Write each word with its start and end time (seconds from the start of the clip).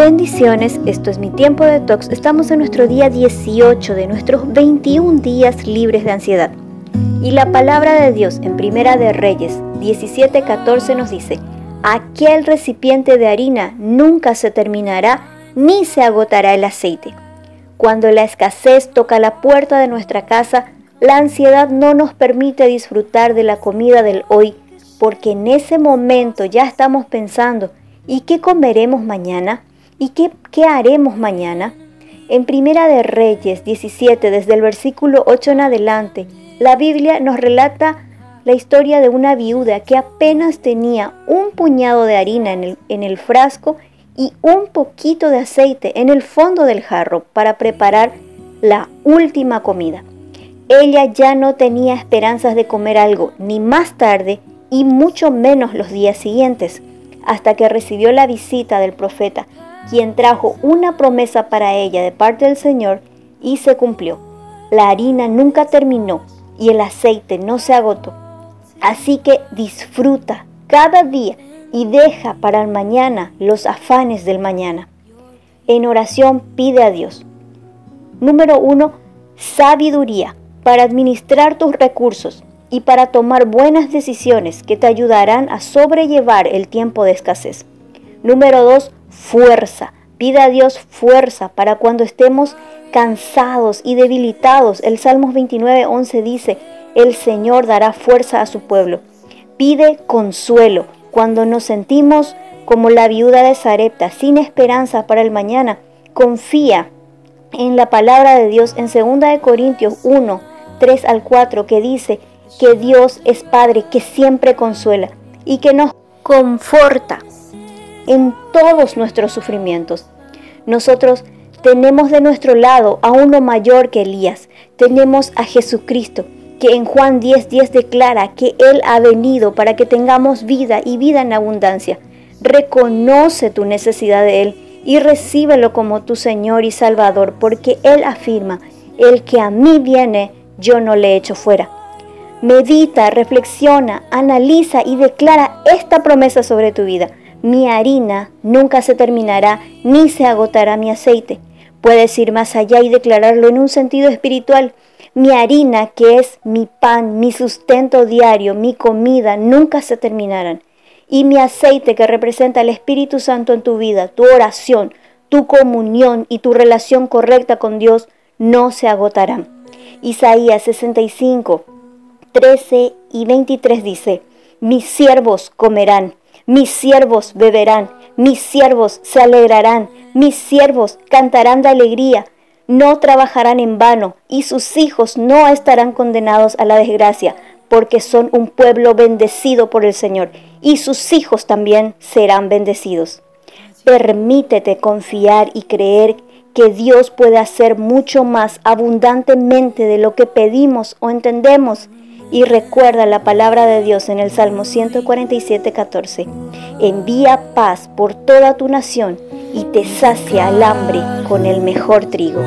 Bendiciones, 0.00 0.80
esto 0.86 1.10
es 1.10 1.18
mi 1.18 1.28
tiempo 1.28 1.62
de 1.62 1.78
tox. 1.78 2.08
Estamos 2.08 2.50
en 2.50 2.60
nuestro 2.60 2.88
día 2.88 3.10
18 3.10 3.94
de 3.94 4.06
nuestros 4.06 4.50
21 4.50 5.20
días 5.20 5.66
libres 5.66 6.04
de 6.04 6.10
ansiedad. 6.10 6.50
Y 7.22 7.32
la 7.32 7.52
palabra 7.52 8.00
de 8.00 8.10
Dios 8.10 8.40
en 8.42 8.56
Primera 8.56 8.96
de 8.96 9.12
Reyes 9.12 9.60
17:14 9.78 10.96
nos 10.96 11.10
dice: 11.10 11.38
Aquel 11.82 12.46
recipiente 12.46 13.18
de 13.18 13.28
harina 13.28 13.74
nunca 13.76 14.34
se 14.34 14.50
terminará 14.50 15.20
ni 15.54 15.84
se 15.84 16.00
agotará 16.00 16.54
el 16.54 16.64
aceite. 16.64 17.12
Cuando 17.76 18.10
la 18.10 18.24
escasez 18.24 18.88
toca 18.88 19.18
la 19.18 19.42
puerta 19.42 19.78
de 19.78 19.88
nuestra 19.88 20.24
casa, 20.24 20.68
la 21.00 21.18
ansiedad 21.18 21.68
no 21.68 21.92
nos 21.92 22.14
permite 22.14 22.68
disfrutar 22.68 23.34
de 23.34 23.42
la 23.42 23.58
comida 23.58 24.02
del 24.02 24.24
hoy, 24.28 24.54
porque 24.98 25.32
en 25.32 25.46
ese 25.46 25.78
momento 25.78 26.46
ya 26.46 26.64
estamos 26.64 27.04
pensando, 27.04 27.70
¿y 28.06 28.22
qué 28.22 28.40
comeremos 28.40 29.02
mañana? 29.02 29.62
¿Y 30.02 30.08
qué, 30.08 30.30
qué 30.50 30.64
haremos 30.64 31.18
mañana? 31.18 31.74
En 32.30 32.46
Primera 32.46 32.88
de 32.88 33.02
Reyes 33.02 33.66
17, 33.66 34.30
desde 34.30 34.54
el 34.54 34.62
versículo 34.62 35.24
8 35.26 35.50
en 35.50 35.60
adelante, 35.60 36.26
la 36.58 36.74
Biblia 36.74 37.20
nos 37.20 37.38
relata 37.38 37.98
la 38.46 38.54
historia 38.54 39.02
de 39.02 39.10
una 39.10 39.34
viuda 39.34 39.80
que 39.80 39.98
apenas 39.98 40.60
tenía 40.60 41.12
un 41.26 41.50
puñado 41.50 42.04
de 42.04 42.16
harina 42.16 42.52
en 42.52 42.64
el, 42.64 42.78
en 42.88 43.02
el 43.02 43.18
frasco 43.18 43.76
y 44.16 44.32
un 44.40 44.68
poquito 44.72 45.28
de 45.28 45.40
aceite 45.40 46.00
en 46.00 46.08
el 46.08 46.22
fondo 46.22 46.64
del 46.64 46.80
jarro 46.80 47.26
para 47.34 47.58
preparar 47.58 48.12
la 48.62 48.88
última 49.04 49.62
comida. 49.62 50.02
Ella 50.70 51.12
ya 51.12 51.34
no 51.34 51.56
tenía 51.56 51.92
esperanzas 51.92 52.54
de 52.54 52.66
comer 52.66 52.96
algo 52.96 53.32
ni 53.38 53.60
más 53.60 53.98
tarde 53.98 54.40
y 54.70 54.84
mucho 54.84 55.30
menos 55.30 55.74
los 55.74 55.90
días 55.90 56.16
siguientes, 56.16 56.80
hasta 57.26 57.54
que 57.54 57.68
recibió 57.68 58.12
la 58.12 58.26
visita 58.26 58.80
del 58.80 58.94
profeta 58.94 59.46
quien 59.88 60.14
trajo 60.14 60.56
una 60.62 60.96
promesa 60.96 61.48
para 61.48 61.74
ella 61.74 62.02
de 62.02 62.12
parte 62.12 62.44
del 62.44 62.56
Señor 62.56 63.00
y 63.40 63.56
se 63.56 63.76
cumplió. 63.76 64.18
La 64.70 64.90
harina 64.90 65.28
nunca 65.28 65.66
terminó 65.66 66.22
y 66.58 66.68
el 66.70 66.80
aceite 66.80 67.38
no 67.38 67.58
se 67.58 67.74
agotó. 67.74 68.12
Así 68.80 69.18
que 69.18 69.40
disfruta 69.52 70.46
cada 70.66 71.02
día 71.02 71.36
y 71.72 71.86
deja 71.86 72.34
para 72.34 72.62
el 72.62 72.68
mañana 72.68 73.32
los 73.38 73.66
afanes 73.66 74.24
del 74.24 74.38
mañana. 74.38 74.88
En 75.66 75.86
oración 75.86 76.40
pide 76.56 76.82
a 76.82 76.90
Dios. 76.90 77.24
Número 78.20 78.58
uno, 78.58 78.92
sabiduría 79.36 80.36
para 80.62 80.82
administrar 80.82 81.56
tus 81.56 81.72
recursos 81.72 82.44
y 82.70 82.80
para 82.80 83.06
tomar 83.06 83.46
buenas 83.46 83.90
decisiones 83.90 84.62
que 84.62 84.76
te 84.76 84.86
ayudarán 84.86 85.48
a 85.48 85.60
sobrellevar 85.60 86.46
el 86.46 86.68
tiempo 86.68 87.04
de 87.04 87.12
escasez. 87.12 87.66
Número 88.22 88.62
dos, 88.62 88.92
fuerza. 89.10 89.92
Pida 90.18 90.44
a 90.44 90.48
Dios 90.50 90.78
fuerza 90.78 91.48
para 91.48 91.76
cuando 91.76 92.04
estemos 92.04 92.56
cansados 92.90 93.80
y 93.84 93.94
debilitados. 93.94 94.80
El 94.80 94.98
Salmos 94.98 95.34
29, 95.34 95.86
11 95.86 96.22
dice, 96.22 96.58
el 96.94 97.14
Señor 97.14 97.66
dará 97.66 97.92
fuerza 97.92 98.40
a 98.40 98.46
su 98.46 98.60
pueblo. 98.60 99.00
Pide 99.56 99.98
consuelo 100.06 100.86
cuando 101.10 101.44
nos 101.44 101.64
sentimos 101.64 102.36
como 102.64 102.90
la 102.90 103.08
viuda 103.08 103.42
de 103.42 103.54
Sarepta, 103.54 104.10
sin 104.10 104.38
esperanza 104.38 105.06
para 105.06 105.22
el 105.22 105.30
mañana. 105.30 105.78
Confía 106.14 106.88
en 107.52 107.76
la 107.76 107.90
palabra 107.90 108.36
de 108.36 108.48
Dios 108.48 108.74
en 108.76 108.86
2 108.86 109.40
Corintios 109.40 109.98
1, 110.04 110.40
3 110.78 111.04
al 111.04 111.22
4, 111.22 111.66
que 111.66 111.80
dice 111.80 112.20
que 112.58 112.74
Dios 112.74 113.20
es 113.24 113.42
Padre 113.42 113.84
que 113.90 114.00
siempre 114.00 114.56
consuela 114.56 115.10
y 115.44 115.58
que 115.58 115.74
nos 115.74 115.94
conforta 116.22 117.18
en 118.10 118.34
todos 118.52 118.96
nuestros 118.96 119.32
sufrimientos. 119.32 120.06
Nosotros 120.66 121.24
tenemos 121.62 122.10
de 122.10 122.20
nuestro 122.20 122.56
lado 122.56 122.98
a 123.02 123.12
uno 123.12 123.40
mayor 123.40 123.90
que 123.90 124.02
Elías. 124.02 124.48
Tenemos 124.76 125.32
a 125.36 125.44
Jesucristo, 125.44 126.24
que 126.58 126.74
en 126.74 126.84
Juan 126.84 127.20
10:10 127.20 127.48
10 127.48 127.72
declara 127.72 128.34
que 128.34 128.56
Él 128.58 128.80
ha 128.84 128.98
venido 128.98 129.54
para 129.54 129.76
que 129.76 129.86
tengamos 129.86 130.44
vida 130.44 130.80
y 130.84 130.96
vida 130.96 131.20
en 131.22 131.32
abundancia. 131.32 132.00
Reconoce 132.40 133.50
tu 133.50 133.64
necesidad 133.64 134.24
de 134.24 134.42
Él 134.42 134.54
y 134.84 134.98
recíbelo 134.98 135.72
como 135.72 136.02
tu 136.02 136.16
Señor 136.16 136.64
y 136.64 136.72
Salvador, 136.72 137.34
porque 137.38 137.78
Él 137.84 138.02
afirma, 138.02 138.58
el 138.98 139.22
que 139.22 139.40
a 139.40 139.50
mí 139.50 139.78
viene, 139.78 140.32
yo 140.58 140.80
no 140.80 140.96
le 140.96 141.14
echo 141.14 141.36
fuera. 141.36 141.70
Medita, 142.42 143.10
reflexiona, 143.10 144.02
analiza 144.10 144.82
y 144.84 144.96
declara 144.96 145.62
esta 145.66 146.02
promesa 146.02 146.42
sobre 146.42 146.72
tu 146.72 146.84
vida. 146.84 147.10
Mi 147.42 147.68
harina 147.68 148.30
nunca 148.42 148.82
se 148.82 148.94
terminará 148.94 149.60
ni 149.82 150.08
se 150.08 150.26
agotará 150.26 150.76
mi 150.76 150.90
aceite. 150.90 151.40
Puedes 151.80 152.18
ir 152.18 152.32
más 152.32 152.54
allá 152.56 152.80
y 152.80 152.90
declararlo 152.90 153.48
en 153.48 153.58
un 153.58 153.68
sentido 153.68 154.10
espiritual. 154.10 154.74
Mi 155.14 155.30
harina, 155.30 155.86
que 155.88 156.16
es 156.16 156.38
mi 156.44 156.66
pan, 156.66 157.18
mi 157.18 157.32
sustento 157.32 158.04
diario, 158.04 158.54
mi 158.54 158.74
comida, 158.74 159.36
nunca 159.36 159.80
se 159.80 159.96
terminarán. 159.96 160.62
Y 161.08 161.24
mi 161.24 161.38
aceite, 161.38 161.94
que 161.94 162.06
representa 162.06 162.60
el 162.60 162.68
Espíritu 162.68 163.18
Santo 163.18 163.52
en 163.52 163.62
tu 163.62 163.78
vida, 163.78 164.08
tu 164.08 164.22
oración, 164.24 164.92
tu 165.28 165.46
comunión 165.46 166.26
y 166.28 166.40
tu 166.40 166.52
relación 166.52 167.06
correcta 167.06 167.56
con 167.56 167.78
Dios, 167.78 168.08
no 168.38 168.70
se 168.70 168.86
agotarán. 168.86 169.48
Isaías 170.02 170.62
65, 170.62 171.64
13 172.32 172.92
y 173.12 173.24
23 173.24 173.82
dice, 173.82 174.22
mis 174.60 174.84
siervos 174.84 175.50
comerán 175.56 176.14
mis 176.50 176.68
siervos 176.70 177.34
beberán, 177.36 177.88
mis 178.16 178.40
siervos 178.40 178.98
se 179.04 179.20
alegrarán, 179.20 179.88
mis 180.14 180.34
siervos 180.34 180.98
cantarán 181.08 181.62
de 181.62 181.68
alegría, 181.68 182.26
no 182.66 182.98
trabajarán 182.98 183.60
en 183.60 183.78
vano, 183.78 184.16
y 184.26 184.42
sus 184.42 184.76
hijos 184.76 185.16
no 185.16 185.46
estarán 185.46 185.92
condenados 185.92 186.56
a 186.58 186.64
la 186.64 186.74
desgracia, 186.74 187.36
porque 187.68 188.00
son 188.00 188.30
un 188.32 188.48
pueblo 188.48 188.96
bendecido 188.96 189.70
por 189.70 189.84
el 189.84 189.94
Señor, 189.94 190.30
y 190.60 190.78
sus 190.78 191.12
hijos 191.12 191.46
también 191.46 191.94
serán 192.00 192.48
bendecidos. 192.48 193.22
Permítete 193.84 194.78
confiar 194.78 195.52
y 195.54 195.62
creer 195.62 196.16
que 196.52 196.70
Dios 196.70 197.12
puede 197.12 197.38
hacer 197.38 197.78
mucho 197.78 198.24
más 198.24 198.58
abundantemente 198.64 199.84
de 199.84 199.98
lo 199.98 200.16
que 200.16 200.26
pedimos 200.26 200.96
o 200.98 201.10
entendemos 201.10 201.88
y 202.30 202.44
recuerda 202.44 203.06
la 203.06 203.24
palabra 203.24 203.66
de 203.66 203.82
Dios 203.82 204.08
en 204.08 204.18
el 204.18 204.30
Salmo 204.30 204.64
147, 204.64 205.72
14. 205.72 206.26
Envía 206.80 207.54
paz 207.54 207.88
por 207.96 208.14
toda 208.14 208.54
tu 208.54 208.68
nación 208.68 209.18
y 209.52 209.64
te 209.64 209.84
sacia 209.84 210.48
el 210.48 210.62
hambre 210.62 211.00
con 211.28 211.46
el 211.46 211.60
mejor 211.60 212.06
trigo. 212.06 212.42